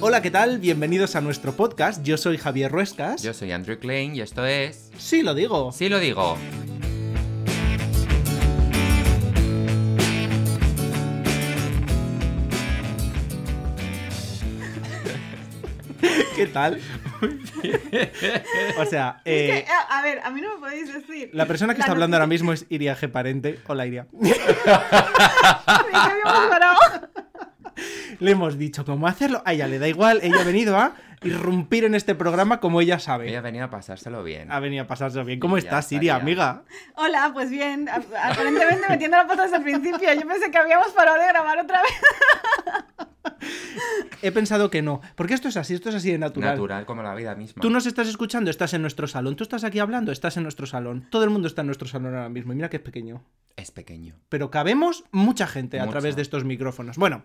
[0.00, 0.58] Hola, ¿qué tal?
[0.58, 2.02] Bienvenidos a nuestro podcast.
[2.04, 3.20] Yo soy Javier Ruescas.
[3.22, 4.90] Yo soy Andrew Klein y esto es...
[4.96, 5.72] Sí, lo digo.
[5.72, 6.36] Sí lo digo.
[16.36, 16.80] ¿Qué tal?
[18.78, 21.30] o sea, Es eh, que, a, a ver, a mí no me podéis decir.
[21.32, 23.10] la persona que La está hablando ahora mismo es Iria G.
[23.10, 23.58] Parente.
[23.66, 24.06] Hola, Iria.
[28.20, 29.42] Le hemos dicho cómo hacerlo.
[29.44, 30.20] A ella le da igual.
[30.22, 33.28] Ella ha venido a irrumpir en este programa como ella sabe.
[33.28, 34.50] Ella venía a pasárselo bien.
[34.50, 35.40] Ha venido a pasárselo bien.
[35.40, 36.22] ¿Cómo estás, Iria, estaría.
[36.22, 36.64] amiga?
[36.96, 37.88] Hola, pues bien.
[37.88, 40.12] Aparentemente metiendo la pata desde el principio.
[40.14, 41.92] Yo pensé que habíamos parado de grabar otra vez.
[44.22, 45.00] He pensado que no.
[45.14, 46.52] Porque esto es así, esto es así de natural.
[46.52, 47.60] Natural como la vida misma.
[47.60, 49.36] Tú nos estás escuchando, estás en nuestro salón.
[49.36, 51.06] Tú estás aquí hablando, estás en nuestro salón.
[51.10, 52.52] Todo el mundo está en nuestro salón ahora mismo.
[52.52, 53.24] Y mira que es pequeño.
[53.56, 54.14] Es pequeño.
[54.28, 56.96] pero cabemos mucha gente a través de estos micrófonos.
[56.96, 57.24] Bueno,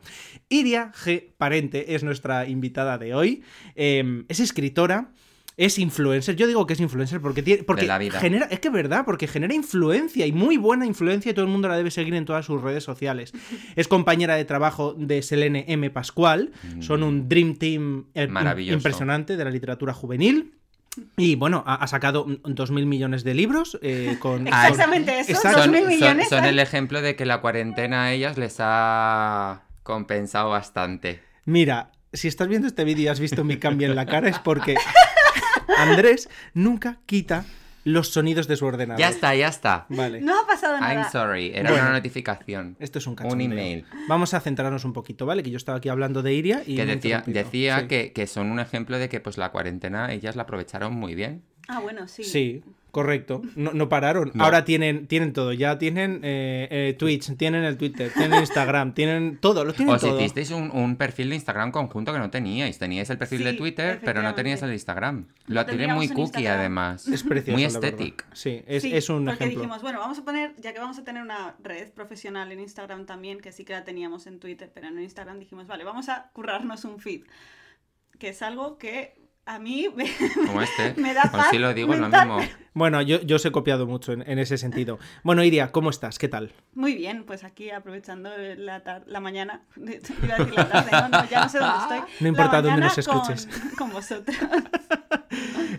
[0.49, 1.31] Iria G.
[1.38, 3.44] Parente es nuestra invitada de hoy.
[3.75, 3.83] Eh,
[4.30, 5.09] es escritora.
[5.56, 8.20] Es influencer, yo digo que es influencer porque tiene, porque De la vida.
[8.20, 11.52] genera, es que es verdad, porque genera influencia y muy buena influencia y todo el
[11.52, 13.34] mundo la debe seguir en todas sus redes sociales.
[13.76, 15.92] Es compañera de trabajo de Selene M.
[15.92, 18.28] Pascual, son un Dream Team eh,
[18.72, 20.56] impresionante de la literatura juvenil.
[21.17, 24.48] Y bueno, ha, ha sacado dos mil millones de libros eh, con...
[24.48, 25.34] Exactamente eso.
[25.34, 25.58] Exacto.
[25.59, 26.30] Dos Son, mil son- millones.
[26.30, 26.50] son ¿eh?
[26.50, 31.22] el ejemplo de que la cuarentena a ellas les ha compensado bastante.
[31.45, 34.39] Mira, si estás viendo este vídeo y has visto mi cambio en la cara es
[34.39, 34.75] porque
[35.78, 37.45] Andrés nunca quita
[37.86, 38.97] los sonidos de su ordenador.
[39.00, 39.86] Ya está, ya está.
[39.89, 40.22] Vale.
[40.22, 40.94] No ha pasado nada.
[40.94, 41.52] I'm sorry.
[41.53, 41.86] Era Bueno.
[41.88, 42.78] una notificación.
[42.80, 43.45] Esto es un Un cachondeo.
[43.52, 43.86] email.
[44.08, 45.44] Vamos a centrarnos un poquito, ¿vale?
[45.44, 47.44] Que yo estaba aquí hablando de Iria y Que decía, interrumpido.
[47.44, 47.88] decía Sí.
[47.88, 51.44] que, que son un ejemplo de que pues la cuarentena ellas la aprovecharon muy bien.
[51.67, 52.23] Ah, bueno, sí.
[52.23, 53.41] Sí, correcto.
[53.55, 54.31] No, no pararon.
[54.33, 54.44] No.
[54.45, 55.52] Ahora tienen, tienen todo.
[55.52, 59.66] Ya tienen eh, eh, Twitch, tienen el Twitter, tienen Instagram, tienen todo.
[59.66, 60.17] Lo tienen Os todo.
[60.19, 62.77] hicisteis un, un perfil de Instagram conjunto que no teníais.
[62.77, 64.71] Teníais el perfil de Twitter, pero no teníais el.
[64.71, 65.26] Instagram.
[65.48, 66.59] Lo tiene muy cookie Instagram.
[66.59, 67.08] además.
[67.08, 67.52] Es precioso.
[67.58, 68.23] Muy estético.
[68.33, 69.61] Sí, es, Sí, es un porque ejemplo.
[69.61, 73.05] dijimos, bueno, vamos a poner, ya que vamos a tener una red profesional en Instagram
[73.08, 76.30] también, que sí que la teníamos en Twitter, pero en Instagram dijimos, vale, vamos a
[76.33, 77.23] currarnos un feed,
[78.20, 79.15] que es algo que
[79.45, 80.05] a mí me,
[80.48, 80.93] Como este.
[81.02, 82.39] me da paz sí lo digo, es lo mismo.
[82.76, 84.98] Bueno, yo, yo os he copiado mucho en, en ese sentido.
[85.23, 86.17] Bueno, Iria, ¿cómo estás?
[86.17, 86.54] ¿Qué tal?
[86.73, 91.09] Muy bien, pues aquí aprovechando la, tar- la mañana, iba a decir la tarde, no,
[91.09, 91.99] no, ya no sé dónde estoy.
[92.21, 93.45] No importa dónde nos escuches.
[93.48, 94.36] Con, con vosotros.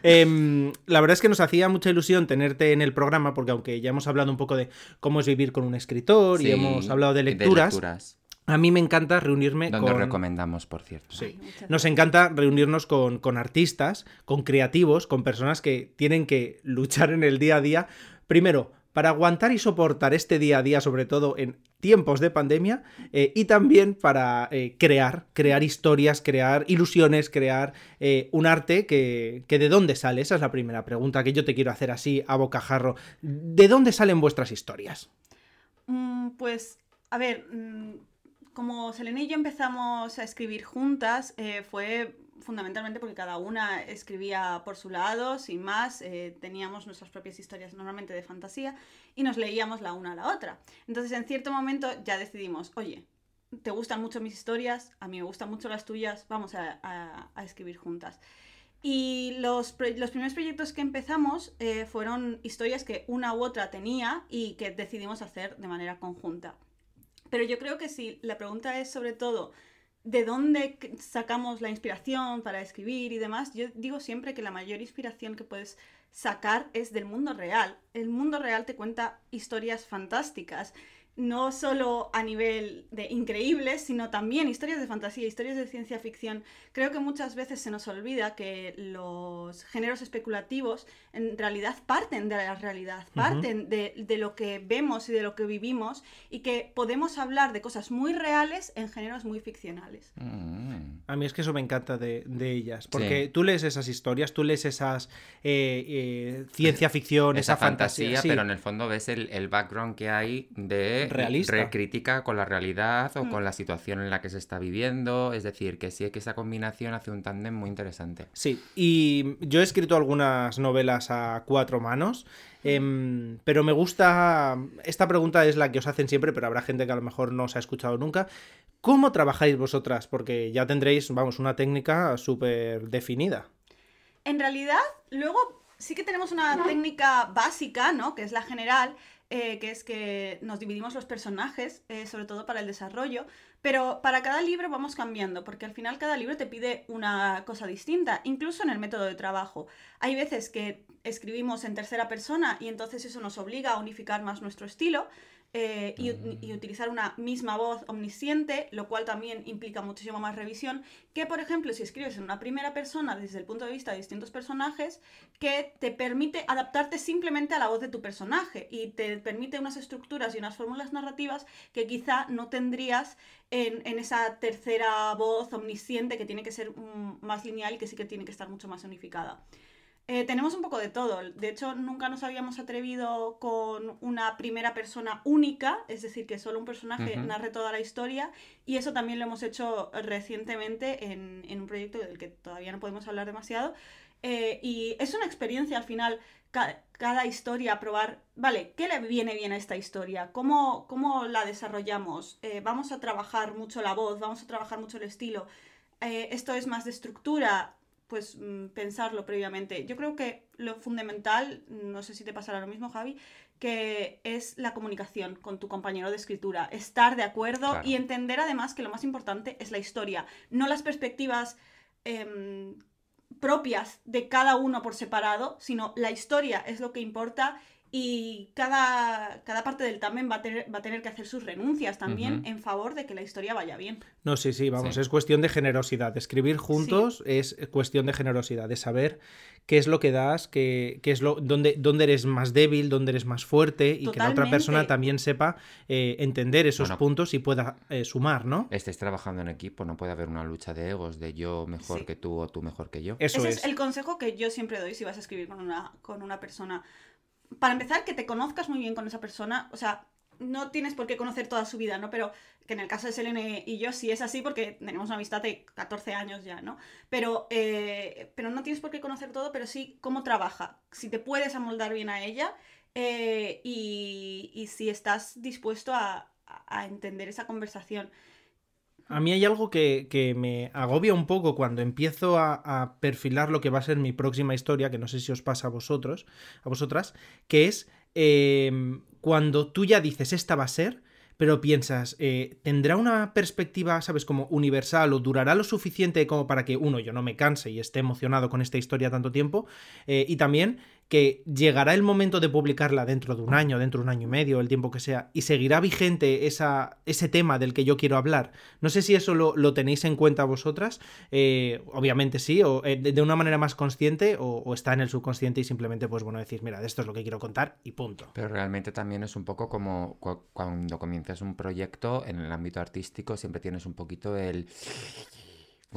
[0.02, 3.80] Em, la verdad es que nos hacía mucha ilusión tenerte en el programa, porque aunque
[3.80, 4.68] ya hemos hablado un poco de
[5.00, 8.18] cómo es vivir con un escritor y hemos hablado de lecturas, lecturas.
[8.46, 10.00] A mí me encanta reunirme Donde con...
[10.00, 11.14] recomendamos, por cierto.
[11.14, 11.38] Sí.
[11.68, 17.24] Nos encanta reunirnos con, con artistas, con creativos, con personas que tienen que luchar en
[17.24, 17.88] el día a día.
[18.26, 22.82] Primero, para aguantar y soportar este día a día, sobre todo en tiempos de pandemia,
[23.12, 29.44] eh, y también para eh, crear, crear historias, crear ilusiones, crear eh, un arte que,
[29.48, 30.20] que de dónde sale.
[30.22, 32.94] Esa es la primera pregunta que yo te quiero hacer así a bocajarro.
[33.20, 35.10] ¿De dónde salen vuestras historias?
[35.86, 36.78] Mm, Pues,
[37.10, 37.94] a ver, mm,
[38.54, 44.62] como Selene y yo empezamos a escribir juntas, eh, fue fundamentalmente porque cada una escribía
[44.64, 48.76] por su lado, sin más, eh, teníamos nuestras propias historias normalmente de fantasía
[49.14, 50.58] y nos leíamos la una a la otra.
[50.86, 53.04] Entonces, en cierto momento ya decidimos, oye,
[53.62, 57.44] te gustan mucho mis historias, a mí me gustan mucho las tuyas, vamos a, a-
[57.44, 58.20] escribir juntas.
[58.82, 64.24] Y los, los primeros proyectos que empezamos eh, fueron historias que una u otra tenía
[64.28, 66.54] y que decidimos hacer de manera conjunta.
[67.30, 69.52] Pero yo creo que si la pregunta es sobre todo
[70.04, 74.80] de dónde sacamos la inspiración para escribir y demás, yo digo siempre que la mayor
[74.80, 75.78] inspiración que puedes
[76.12, 77.78] sacar es del mundo real.
[77.92, 80.74] El mundo real te cuenta historias fantásticas,
[81.16, 86.42] no solo a nivel de increíbles, sino también historias de fantasía, historias de ciencia ficción.
[86.72, 92.36] Creo que muchas veces se nos olvida que los géneros especulativos en realidad parten de
[92.36, 96.72] la realidad, parten de, de lo que vemos y de lo que vivimos y que
[96.74, 100.10] podemos hablar de cosas muy reales en géneros muy ficcionales.
[100.16, 100.74] Mm.
[101.06, 103.28] A mí es que eso me encanta de, de ellas, porque Sí.
[103.28, 105.08] tú lees esas historias, tú lees esas
[105.44, 108.28] eh, eh, ciencia ficción, esa, Esa fantasía, sí.
[108.28, 111.52] pero en el fondo ves el, el background que hay de Realista.
[111.56, 113.30] recrítica con la realidad o Mm.
[113.30, 115.32] con la situación en la que se está viviendo.
[115.32, 118.26] Es decir, que sí que esa combinación hace un tándem muy interesante.
[118.32, 122.26] Sí, y yo he escrito algunas novelas a cuatro manos,
[122.62, 126.86] em, pero me gusta, esta pregunta es la que os hacen siempre, pero habrá gente
[126.86, 128.26] que a lo mejor no os ha escuchado nunca.
[128.80, 130.06] ¿Cómo trabajáis vosotras?
[130.08, 133.48] Porque ya tendréis, vamos, una técnica súper definida.
[134.24, 134.78] En realidad,
[135.10, 135.38] luego
[135.78, 138.14] sí que tenemos una técnica básica, ¿no?
[138.14, 138.94] Que es la general,
[139.30, 143.26] eh, que es que nos dividimos los personajes, eh, sobre todo para el desarrollo,
[143.62, 147.66] pero para cada libro vamos cambiando, porque al final cada libro te pide una cosa
[147.66, 149.66] distinta, incluso en el método de trabajo.
[150.00, 154.42] Hay veces que escribimos en tercera persona y entonces eso nos obliga a unificar más
[154.42, 155.08] nuestro estilo.
[155.56, 156.10] Eh, y,
[156.44, 161.38] y, utilizar una misma voz omnisciente, lo cual también implica muchísimo más revisión, que por
[161.38, 165.00] ejemplo si escribes en una primera persona desde el punto de vista de distintos personajes,
[165.38, 169.76] que te permite adaptarte simplemente a la voz de tu personaje y te permite unas
[169.76, 173.16] estructuras y unas fórmulas narrativas que quizá no tendrías
[173.52, 177.86] en, en esa tercera voz omnisciente que tiene que ser mm, más lineal y que
[177.86, 179.40] sí que tiene que estar mucho más unificada.
[180.06, 181.22] Eh, tenemos un poco de todo.
[181.30, 186.58] De hecho, nunca nos habíamos atrevido con una primera persona única, es decir, que solo
[186.58, 188.30] un personaje narre toda la historia.
[188.66, 192.80] Y eso también lo hemos hecho recientemente en, en un proyecto del que todavía no
[192.80, 193.72] podemos hablar demasiado.
[194.22, 196.20] Eh, y es una experiencia al final,
[196.50, 200.32] ca- cada historia, probar, vale, ¿qué le viene bien a esta historia?
[200.32, 202.38] ¿Cómo, cómo la desarrollamos?
[202.42, 205.46] Eh, vamos a trabajar mucho la voz, vamos a trabajar mucho el estilo.
[206.00, 209.86] Esto es más de estructura, pues mm, pensarlo previamente.
[209.86, 213.16] Yo creo que lo fundamental, no sé si te pasará lo mismo, Javi,
[213.58, 217.88] que es la comunicación con tu compañero de escritura, estar de acuerdo Claro.
[217.88, 221.56] y entender además que lo más importante es la historia, no las perspectivas
[222.04, 222.76] em,
[223.40, 227.60] propias de cada uno por separado, sino la historia es lo que importa
[227.96, 231.44] y cada, cada parte del tamen va a, tener, va a tener que hacer sus
[231.44, 234.04] renuncias también en favor de que la historia vaya bien.
[234.24, 235.00] No, sí, sí, vamos, Sí.
[235.00, 236.16] es cuestión de generosidad.
[236.16, 239.20] Escribir juntos es cuestión de generosidad, de saber
[239.66, 243.10] qué es lo que das, qué, qué es lo, dónde, dónde eres más débil, dónde
[243.12, 245.56] eres más fuerte y que la otra persona también sepa
[245.86, 246.98] eh, entender esos Bueno.
[246.98, 248.66] puntos y pueda eh, sumar, ¿no?
[248.72, 252.06] Estéis trabajando en equipo, no puede haber una lucha de egos, de yo mejor Sí.
[252.06, 253.14] que tú o tú mejor que yo.
[253.20, 253.56] Eso Ese es.
[253.58, 256.40] es el consejo que yo siempre doy si vas a escribir con una, con una
[256.40, 256.82] persona.
[257.58, 259.68] Para empezar, que te conozcas muy bien con esa persona.
[259.72, 260.06] O sea,
[260.38, 262.10] no tienes por qué conocer toda su vida, ¿no?
[262.10, 262.32] Pero
[262.66, 265.42] que en el caso de Selene y yo sí es así porque tenemos una amistad
[265.42, 266.76] de 14 años ya, ¿no?
[267.10, 270.80] Pero, eh, pero no tienes por qué conocer todo, pero sí cómo trabaja.
[270.92, 272.54] Si te puedes amoldar bien a ella
[272.94, 278.10] eh, y, si estás dispuesto a- a entender esa conversación.
[279.06, 283.50] A mí hay algo que, que me agobia un poco cuando empiezo a, a perfilar
[283.50, 285.70] lo que va a ser mi próxima historia, que no sé si os pasa a
[285.70, 286.26] vosotros,
[286.62, 287.14] a vosotras,
[287.46, 291.02] que es eh, cuando tú ya dices esta va a ser,
[291.36, 296.64] pero piensas, eh, ¿tendrá una perspectiva, sabes, como universal o durará lo suficiente como para
[296.64, 299.66] que, uno, yo no me canse y esté emocionado con esta historia tanto tiempo?
[300.06, 300.78] Eh, y también
[301.08, 304.30] que llegará el momento de publicarla dentro de un año, dentro de un año y
[304.30, 308.16] medio, el tiempo que sea, y seguirá vigente esa, ese tema del que yo quiero
[308.16, 308.52] hablar.
[308.80, 312.96] No sé si eso lo, lo tenéis en cuenta vosotras, eh, obviamente sí, o eh,
[312.96, 316.22] de, de una manera más consciente, o, o está en el subconsciente y simplemente, pues
[316.22, 318.26] bueno, decís, mira, esto es lo que quiero contar y punto.
[318.32, 322.80] Pero realmente también es un poco como cu- cuando comienzas un proyecto en el ámbito
[322.80, 324.66] artístico, siempre tienes un poquito el...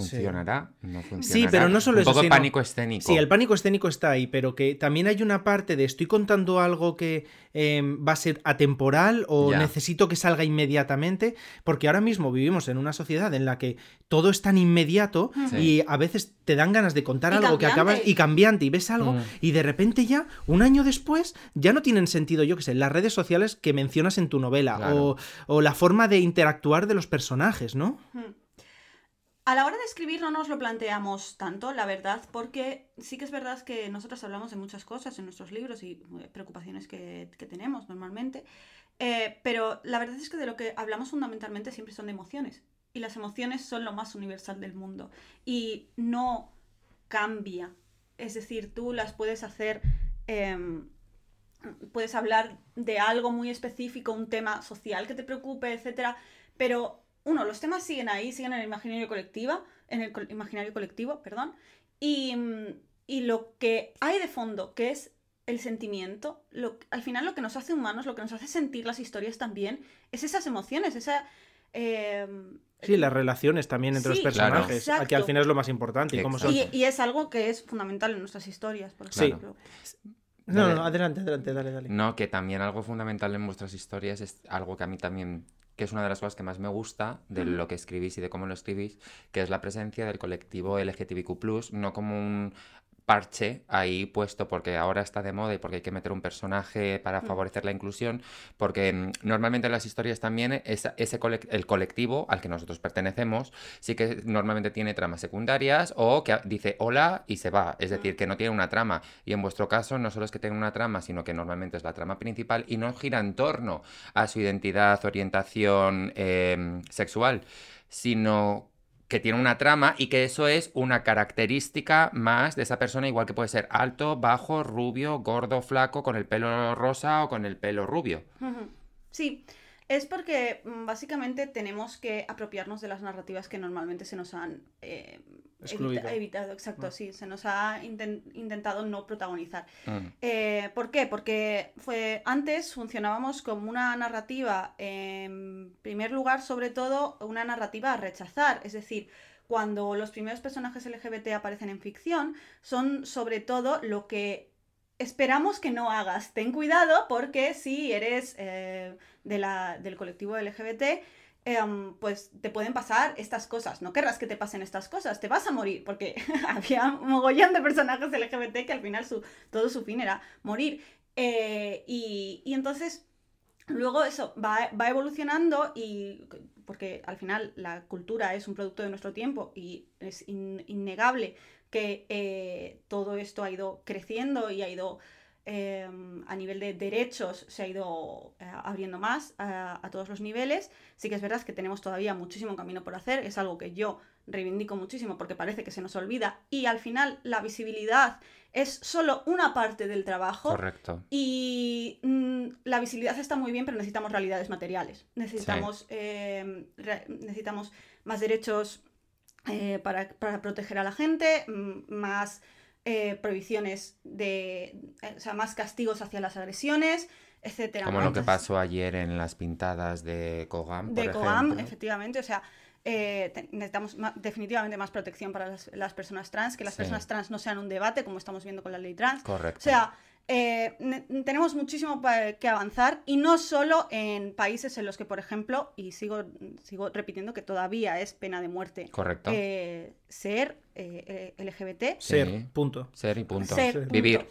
[0.01, 0.71] ¿Funcionará?
[0.81, 1.51] ¿No funcionará?
[1.51, 3.05] pero no solo un eso, poco sino- pánico escénico.
[3.07, 6.59] Sí, el pánico escénico está ahí, pero que también hay una parte de estoy contando
[6.59, 9.57] algo que eh, va a ser atemporal o Ya.
[9.57, 13.77] necesito que salga inmediatamente, porque ahora mismo vivimos en una sociedad en la que
[14.07, 15.57] todo es tan inmediato Sí.
[15.57, 18.69] y a veces te dan ganas de contar Y algo que acabas y cambiante y
[18.69, 19.21] ves algo Mm.
[19.41, 22.91] y de repente ya, un año después, ya no tienen sentido, yo qué sé, las
[22.91, 25.03] redes sociales que mencionas en tu novela Claro.
[25.03, 25.17] o,
[25.47, 27.97] o la forma de interactuar de los personajes, ¿no?
[29.47, 33.23] A la hora de escribir no nos lo planteamos tanto, la verdad, porque sí que
[33.23, 37.31] es verdad que nosotros hablamos de muchas cosas en nuestros libros y eh, preocupaciones que,
[37.49, 38.43] tenemos normalmente,
[38.99, 42.61] eh, pero la verdad es que de lo que hablamos fundamentalmente siempre son de emociones.
[42.91, 45.11] Y las emociones son lo más universal del mundo.
[45.45, 46.51] Y no
[47.07, 47.73] cambia.
[48.17, 49.81] Es decir, tú las puedes hacer...
[50.27, 50.89] em,
[51.93, 56.17] puedes hablar de algo muy específico, un tema social que te preocupe, etcétera,
[56.57, 60.73] pero uno, los temas siguen ahí, siguen en el imaginario colectivo, en el co- imaginario
[60.73, 61.53] colectivo, perdón,
[61.99, 62.65] y, mm,
[63.07, 65.11] y lo que hay de fondo, que es
[65.45, 68.85] el sentimiento, lo, al final lo que nos hace humanos, lo que nos hace sentir
[68.85, 69.79] las historias también,
[70.11, 71.25] es esas emociones, esa...
[71.73, 74.53] em, Sí, las relaciones también entre Sí, los claro.
[74.55, 75.03] personajes, exacto.
[75.03, 76.15] aquí al final es lo más importante.
[76.17, 79.25] Y cómo son- y, y es algo que es fundamental en nuestras historias, por Sí.
[79.25, 79.55] ejemplo.
[80.45, 81.89] No, no, no, adelante, adelante, dale, dale.
[81.89, 85.45] No, que también algo fundamental en vuestras historias es algo que a mí también,
[85.77, 88.21] que es una de las cosas que más me gusta de lo que escribís y
[88.21, 88.97] de cómo lo escribís,
[89.31, 92.53] que es la presencia del colectivo LGTBIQ+, no como un
[93.07, 96.99] parche ahí puesto porque ahora está de moda y porque hay que meter un personaje
[96.99, 98.21] para favorecer la inclusión,
[98.57, 103.95] porque mm, normalmente en las historias también ese el colectivo al que nosotros pertenecemos sí
[103.95, 108.27] que normalmente tiene tramas secundarias o que dice hola y se va, es decir, que
[108.27, 109.01] no tiene una trama.
[109.23, 111.85] Y en vuestro caso no solo es que tenga una trama, sino que normalmente es
[111.85, 113.83] la trama principal y no gira en torno
[114.15, 117.41] a su identidad, orientación em, sexual,
[117.87, 118.69] sino
[119.07, 123.25] que tiene una trama y que eso es una característica más de esa persona, igual
[123.25, 127.57] que puede ser alto, bajo, rubio, gordo, flaco, con el pelo rosa o con el
[127.57, 128.23] pelo rubio.
[129.11, 129.45] Sí,
[129.87, 134.61] es porque mm, básicamente tenemos que apropiarnos de las narrativas que normalmente se nos han
[134.81, 135.19] eh,
[135.69, 136.51] evitado.
[136.53, 136.91] Exacto, mm.
[136.91, 139.65] sí, se nos ha intentado no protagonizar.
[139.85, 140.07] Mm.
[140.21, 141.07] Eh, ¿Por qué?
[141.07, 147.97] Porque fue, antes funcionábamos como una narrativa, en primer lugar, sobre todo, una narrativa a
[147.97, 148.59] rechazar.
[148.63, 149.09] Es decir,
[149.47, 154.56] cuando los primeros personajes LGBT aparecen en ficción, son sobre todo lo que
[154.99, 156.33] esperamos que no hagas.
[156.33, 161.03] Ten cuidado porque si eres eh, de la, del colectivo LGBT,
[161.45, 163.81] em, pues te pueden pasar estas cosas.
[163.81, 166.15] No querrás que te pasen estas cosas, te vas a morir, porque
[166.47, 170.83] había un mogollón de personajes LGBT que al final su, todo su fin era morir.
[171.15, 173.07] Eh, y, entonces,
[173.67, 176.25] luego eso va, evolucionando y
[176.65, 181.37] porque al final la cultura es un producto de nuestro tiempo y es innegable
[181.69, 184.99] que eh, todo esto ha ido creciendo y ha ido
[185.45, 190.71] em, a nivel de derechos se ha ido eh, abriendo más a, todos los niveles.
[190.95, 193.99] Sí que es verdad que tenemos todavía muchísimo camino por hacer, es algo que yo
[194.27, 198.19] reivindico muchísimo porque parece que se nos olvida y al final la visibilidad
[198.51, 200.49] es solo una parte del trabajo.
[200.49, 201.03] Correcto.
[201.09, 205.05] Y mm, la visibilidad está muy bien, pero necesitamos realidades materiales.
[205.15, 207.71] Necesitamos, necesitamos
[208.03, 208.83] más derechos
[209.49, 210.09] eh, para,
[210.41, 212.41] proteger a la gente, mm, más
[212.85, 217.09] eh, prohibiciones de, eh, o sea, más castigos hacia las agresiones,
[217.41, 217.85] etcétera.
[217.85, 220.93] Como lo que pasó ayer en las pintadas de Kogam.
[220.93, 222.41] De Kogam, efectivamente, o sea,
[222.83, 227.67] necesitamos definitivamente más protección para las, personas trans, que las personas trans no sean un
[227.67, 229.23] debate, como estamos viendo con la ley trans.
[229.23, 229.59] Correcto.
[229.59, 229.93] O sea,
[230.27, 232.01] eh, tenemos muchísimo
[232.39, 236.25] que avanzar y no solo en países en los que, por ejemplo, y sigo,
[236.63, 238.89] sigo repitiendo que todavía es pena de muerte.
[238.89, 239.31] Correcto.
[239.33, 241.99] Eh, ser eh, LGBT.
[241.99, 242.89] Ser, punto.
[242.93, 243.55] Ser y punto.
[243.89, 244.25] Vivir.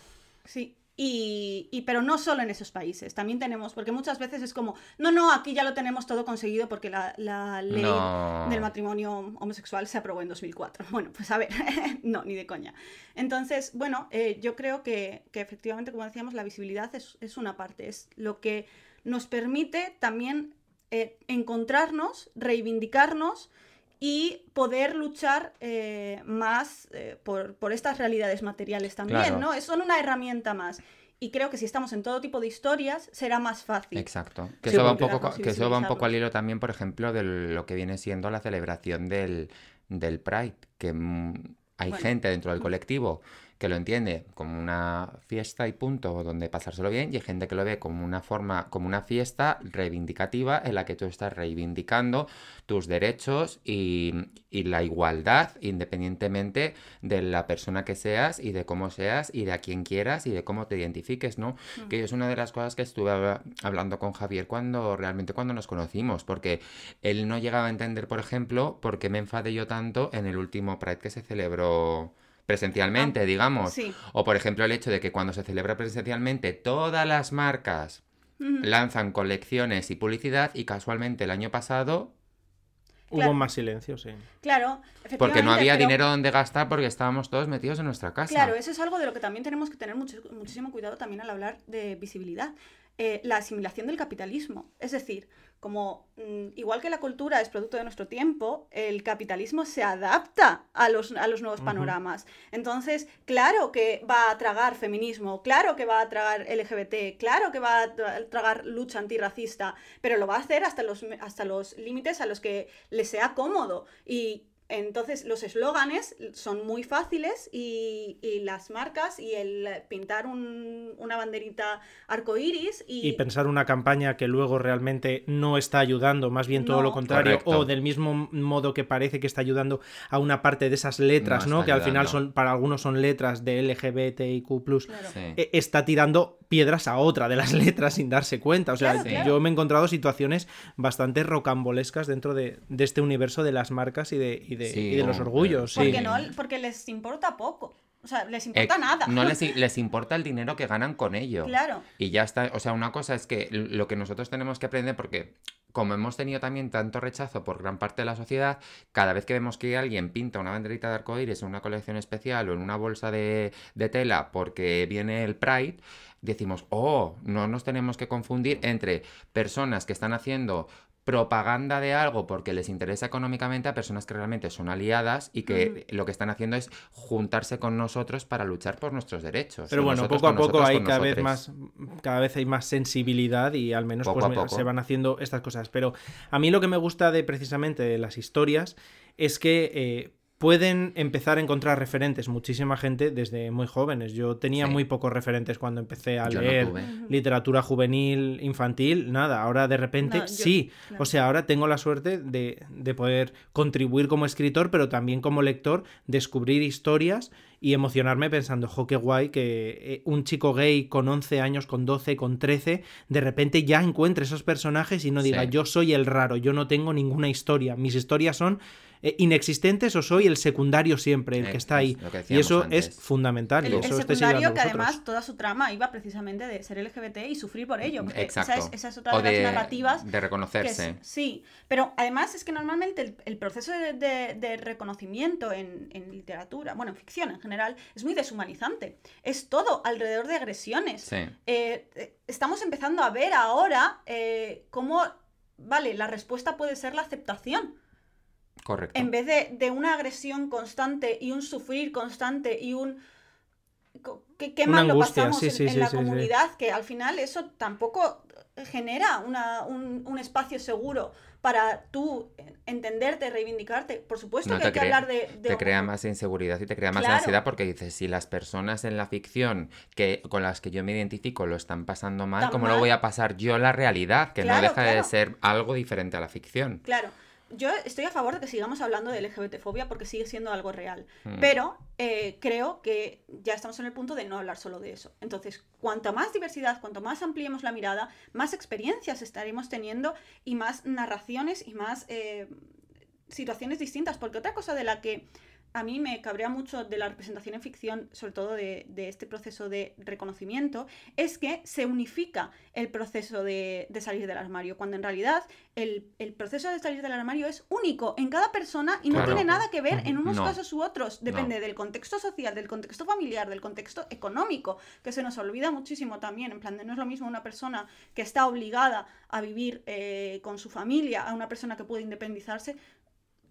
[0.44, 0.76] Sí.
[0.98, 5.12] Y, pero no solo en esos países, también tenemos, porque muchas veces es como, no,
[5.12, 7.12] no, aquí ya lo tenemos todo conseguido porque la,
[7.62, 7.84] ley
[8.48, 10.86] del matrimonio homosexual se aprobó en 2004.
[10.96, 11.50] Bueno, pues a ver,
[12.02, 12.72] no, ni de coña.
[13.14, 18.08] Entonces, bueno, eh, yo creo que, efectivamente, como decíamos, la visibilidad es, una parte, es
[18.16, 18.66] lo que
[19.04, 20.54] nos permite también
[20.90, 23.50] eh, encontrarnos, reivindicarnos
[23.98, 29.58] y poder luchar eh, más eh, por, estas realidades materiales también, ¿no?
[29.60, 30.82] Son una herramienta más.
[31.18, 33.98] Y creo que si estamos en todo tipo de historias, será más fácil.
[33.98, 34.50] Exacto.
[34.60, 37.12] Que, eso, va un poco, que eso va un poco al hilo también, por ejemplo,
[37.14, 39.48] de lo que viene siendo la celebración del,
[39.88, 43.22] del Pride, que mm, hay gente dentro del colectivo
[43.58, 47.54] que lo entiende como una fiesta y punto, donde pasárselo bien, y hay gente que
[47.54, 52.28] lo ve como una forma, como una fiesta reivindicativa en la que tú estás reivindicando
[52.66, 54.14] tus derechos y,
[54.50, 59.58] la igualdad, independientemente de la persona que seas y de cómo seas y de a
[59.58, 61.56] quién quieras y de cómo te identifiques, ¿no?
[61.76, 61.88] Mm.
[61.88, 63.10] Que es una de las cosas que estuve
[63.62, 66.60] hablando con Javier cuando realmente cuando nos conocimos, porque
[67.02, 70.38] él no llegaba a entender, por ejemplo, por qué me enfadé yo tanto en el
[70.38, 72.14] último Pride que se celebró
[72.46, 73.74] presencialmente, ah, digamos.
[74.12, 78.04] O por ejemplo el hecho de que cuando se celebra presencialmente todas las marcas
[78.38, 82.12] lanzan colecciones y publicidad y casualmente el año pasado...
[83.08, 84.10] Hubo más silencio, sí.
[84.40, 84.82] Claro,
[85.16, 88.34] Porque no había dinero donde gastar porque estábamos todos metidos en nuestra casa.
[88.34, 91.30] Claro, eso es algo de lo que también tenemos que tener muchísimo cuidado también al
[91.30, 92.52] hablar de visibilidad.
[92.98, 94.72] Eh, la asimilación del capitalismo.
[94.80, 95.28] Es decir,
[95.60, 100.66] como mm, igual que la cultura es producto de nuestro tiempo, el capitalismo se adapta
[100.72, 102.26] a los, a los nuevos panoramas.
[102.52, 107.58] Entonces, claro que va a tragar feminismo, claro que va a tragar LGBT, claro que
[107.58, 107.94] va a
[108.28, 112.40] tragar lucha antirracista, pero lo va a hacer hasta los, hasta los límites a los
[112.40, 113.86] que le sea cómodo.
[114.04, 121.80] Y entonces los eslóganes son muy fáciles y, las marcas y el pintar una banderita
[122.06, 123.08] arcoíris y...
[123.08, 127.40] y pensar una campaña que luego realmente no está ayudando, más bien todo lo contrario,
[127.44, 129.80] o del mismo modo que parece que está ayudando
[130.10, 131.64] a una parte de esas letras, ¿no?
[131.64, 134.50] Que al final son, para algunos son letras de LGBTIQ+,
[135.36, 138.72] e, está tirando piedras a otra de las letras sin darse cuenta.
[138.72, 143.70] O sea, yo me he encontrado situaciones bastante rocambolescas dentro de, este universo de las
[143.70, 145.74] marcas y de, de, los orgullos.
[145.74, 147.74] Porque, no, porque les importa poco.
[148.02, 149.06] O sea, les importa nada.
[149.08, 151.44] No les, les, importa el dinero que ganan con ello.
[151.44, 151.82] Claro.
[151.98, 152.50] Y ya está.
[152.54, 155.34] O sea, una cosa es que lo que nosotros tenemos que aprender, porque
[155.76, 158.60] como hemos tenido también tanto rechazo por gran parte de la sociedad,
[158.92, 162.48] cada vez que vemos que alguien pinta una banderita de arcoíris en una colección especial
[162.48, 165.76] o en una bolsa de, de tela porque viene el Pride,
[166.32, 169.02] decimos, oh, no nos tenemos que confundir entre
[169.32, 170.68] personas que están haciendo
[171.06, 175.86] propaganda de algo porque les interesa económicamente a personas que realmente son aliadas y que
[175.90, 179.70] lo que están haciendo es juntarse con nosotros para luchar por nuestros derechos.
[179.70, 181.52] Pero bueno, poco a poco hay cada vez más
[182.02, 185.68] cada vez hay más sensibilidad y al menos pues, se van haciendo estas cosas.
[185.68, 185.94] Pero
[186.32, 188.74] a mí lo que me gusta de precisamente de las historias
[189.16, 194.12] es que eh, pueden empezar a encontrar referentes muchísima gente desde muy jóvenes.
[194.12, 196.68] Yo tenía muy pocos referentes cuando empecé a leer
[197.08, 199.42] literatura juvenil, infantil, nada.
[199.42, 200.70] Ahora de repente sí.
[200.98, 205.40] O sea, ahora tengo la suerte de, de, poder contribuir como escritor, pero también como
[205.40, 211.08] lector, descubrir historias y emocionarme pensando, jo, qué guay que eh, un chico gay con
[211.08, 215.44] 11 años, con 12, con 13, de repente ya encuentre esos personajes y no diga,
[215.44, 217.74] yo soy el raro, yo no tengo ninguna historia.
[217.76, 218.60] Mis historias son
[219.02, 221.96] inexistentes o soy el secundario siempre, el que está ahí.
[222.28, 223.64] y eso es fundamental.
[223.64, 227.66] El, eso secundario que además toda su trama iba precisamente de ser LGBT y sufrir
[227.66, 228.04] por ello.
[228.14, 228.70] Exacto.
[228.72, 230.10] Esa es, otra de las narrativas.
[230.10, 230.96] De reconocerse.
[231.00, 237.30] sí, pero además es que normalmente el, proceso de, reconocimiento en, literatura, bueno, en ficción
[237.30, 238.98] en general, es muy deshumanizante.
[239.22, 241.12] Es todo alrededor de agresiones.
[241.12, 244.00] Eh, eh, estamos empezando a ver ahora
[244.70, 245.02] cómo,
[245.58, 247.74] vale, la respuesta puede ser la aceptación.
[248.64, 248.98] Correcto.
[248.98, 253.00] En vez de, una agresión constante y un sufrir constante y un...
[254.38, 258.26] Qué, mal lo pasamos en, la comunidad, que al final eso tampoco
[258.64, 262.30] genera un, espacio seguro para tú
[262.66, 263.96] entenderte, reivindicarte.
[263.96, 267.06] Por supuesto que hay que hablar de, Te crea más inseguridad y te crea más
[267.06, 270.92] ansiedad porque dices, si las personas en la ficción que con las que yo me
[270.92, 274.32] identifico lo están pasando mal, ¿cómo lo voy a pasar yo la realidad?
[274.32, 276.80] Que no deja de ser algo diferente a la ficción.
[276.84, 277.08] Claro
[277.50, 281.06] yo estoy a favor de que sigamos hablando de LGBTfobia porque sigue siendo algo real.
[281.24, 281.38] Hmm.
[281.40, 285.12] Pero eh, creo que ya estamos en el punto de no hablar solo de eso.
[285.20, 290.84] Entonces, cuanto más diversidad, cuanto más ampliemos la mirada, más experiencias estaremos teniendo y más
[290.84, 292.48] narraciones y más eh,
[293.28, 294.18] situaciones distintas.
[294.18, 295.28] Porque otra cosa de la que
[295.76, 299.68] a mí me cabrea mucho de la representación en ficción, sobre todo de, este proceso
[299.68, 300.86] de reconocimiento,
[301.18, 305.42] es que se unifica el proceso de, salir del armario, cuando en realidad
[305.74, 309.68] el, proceso de salir del armario es único en cada persona y no tiene nada
[309.70, 311.22] que ver en unos casos u otros.
[311.22, 316.20] Depende del contexto social, del contexto familiar, del contexto económico, que se nos olvida muchísimo
[316.20, 316.52] también.
[316.52, 320.40] En plan, de no es lo mismo una persona que está obligada a vivir eh,
[320.42, 322.76] con su familia a una persona que puede independizarse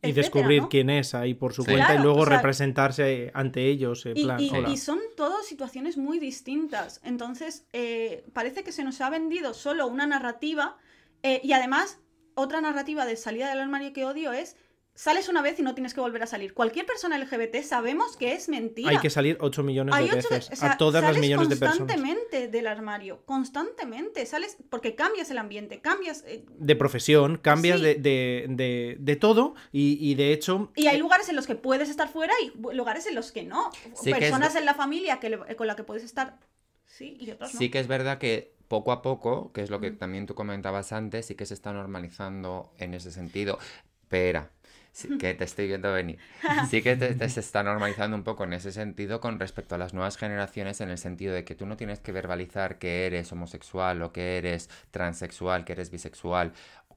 [0.06, 4.06] y descubrir quién es ahí por su cuenta y luego representarse ante ellos.
[4.14, 7.02] y, son todas situaciones muy distintas.
[7.04, 10.78] Entonces, eh, parece que se nos ha vendido solo una narrativa
[11.24, 12.00] eh, y además
[12.36, 14.56] otra narrativa de salida del armario que odio es
[14.96, 16.54] sales una vez y no tienes que volver a salir.
[16.54, 18.90] Cualquier persona LGBT sabemos que es mentira.
[18.90, 21.80] Hay que salir 8 millones de veces a todas las millones de personas.
[21.80, 24.26] Constantemente del armario, constantemente.
[24.26, 26.24] Sales porque cambias el ambiente, cambias...
[26.26, 30.72] Eh, de profesión, cambias de, de, de, todo y, de hecho...
[30.76, 33.70] Y hay lugares en los que puedes estar fuera y lugares en los que no.
[34.04, 36.40] Personas en la familia que con la que puedes estar...
[36.86, 37.60] Sí, y otros no.
[37.60, 40.94] Sí que es verdad que poco a poco, que es lo que también tú comentabas
[40.94, 43.60] antes, sí que se está normalizando en ese sentido.
[44.04, 44.52] Espera,
[45.20, 46.18] que te estoy viendo venir.
[46.70, 49.94] Sí que te, se está normalizando un poco en ese sentido con respecto a las
[49.94, 54.02] nuevas generaciones, en el sentido de que tú no tienes que verbalizar que eres homosexual
[54.02, 56.54] o que eres transexual, que eres bisexual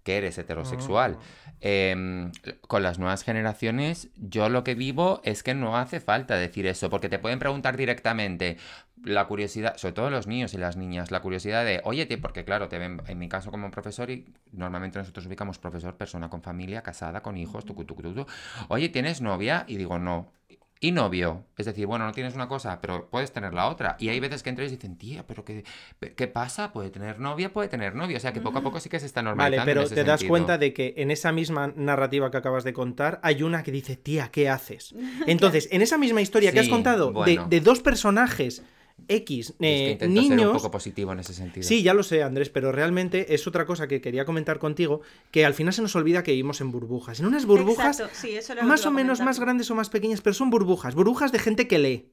[0.09, 1.19] que eres heterosexual.
[1.21, 1.51] Ah.
[1.61, 2.33] Em,
[2.67, 6.89] con las nuevas generaciones, yo lo que vivo es que no hace falta decir eso,
[6.89, 8.57] porque te pueden preguntar directamente
[9.05, 12.69] la curiosidad, sobre todo los niños y las niñas, la curiosidad de, oye, porque claro,
[12.69, 16.81] te ven, en mi caso como profesor, y normalmente nosotros ubicamos profesor, persona con familia,
[16.81, 18.27] casada, con hijos, tu, tu, tu,
[18.69, 19.65] oye, ¿tienes novia?
[19.69, 20.33] Y digo, no
[20.81, 21.45] y novio.
[21.57, 23.97] Es decir, bueno, no tienes una cosa, pero puedes tener la otra.
[23.99, 25.65] Y hay veces que entras y dicen, tía, pero qué,
[26.17, 26.73] ¿qué pasa?
[26.73, 28.17] Puede tener novia, puede tener novio.
[28.17, 29.61] O sea, que poco a poco sí que se está normalizando.
[29.61, 33.21] Vale, pero te das cuenta de que en esa misma narrativa que acabas de contar,
[33.23, 34.95] hay una que dice, tía, ¿qué haces?
[35.27, 38.63] Entonces, en esa misma historia que has contado, de, de dos personajes
[39.07, 40.39] X eh, niños.
[40.39, 41.67] Ser un poco positivo en ese sentido.
[41.67, 45.47] Sí, ya lo sé, Andrés, pero realmente es otra cosa que quería comentar contigo, que
[45.47, 47.21] al final se nos olvida que vivimos en burbujas.
[47.21, 48.03] En unas burbujas
[48.63, 51.79] más o menos más grandes o más pequeñas, pero son burbujas, burbujas de gente que
[51.79, 52.13] lee.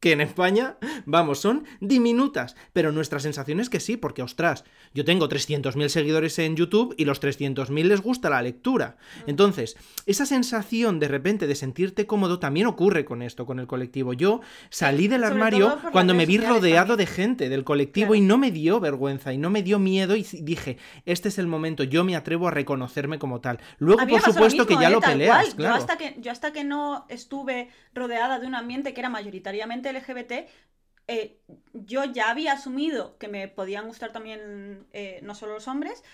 [0.00, 5.04] Que en España, vamos, son diminutas, pero nuestra sensación es que sí, porque ostras, yo
[5.04, 8.96] tengo 300.000 seguidores en YouTube y los 300.000 les gusta la lectura.
[9.26, 14.14] Entonces, esa sensación de repente de sentirte cómodo también ocurre con esto, con el colectivo.
[14.14, 18.50] Yo salí del armario cuando me vi rodeado de gente del colectivo y no me
[18.50, 22.16] dio vergüenza y no me dio miedo y dije, este es el momento, yo me
[22.16, 23.60] atrevo a reconocerme como tal.
[23.78, 24.92] Luego, por supuesto, que ya ¿eh?
[24.92, 25.54] lo peleas.
[25.54, 25.74] Claro.
[25.74, 29.89] Yo, hasta que, yo hasta que no estuve rodeada de un ambiente que era mayoritariamente
[29.92, 30.32] LGBT,
[31.08, 31.40] eh,
[31.72, 36.04] yo ya había asumido que me podían gustar también eh, no solo los hombres,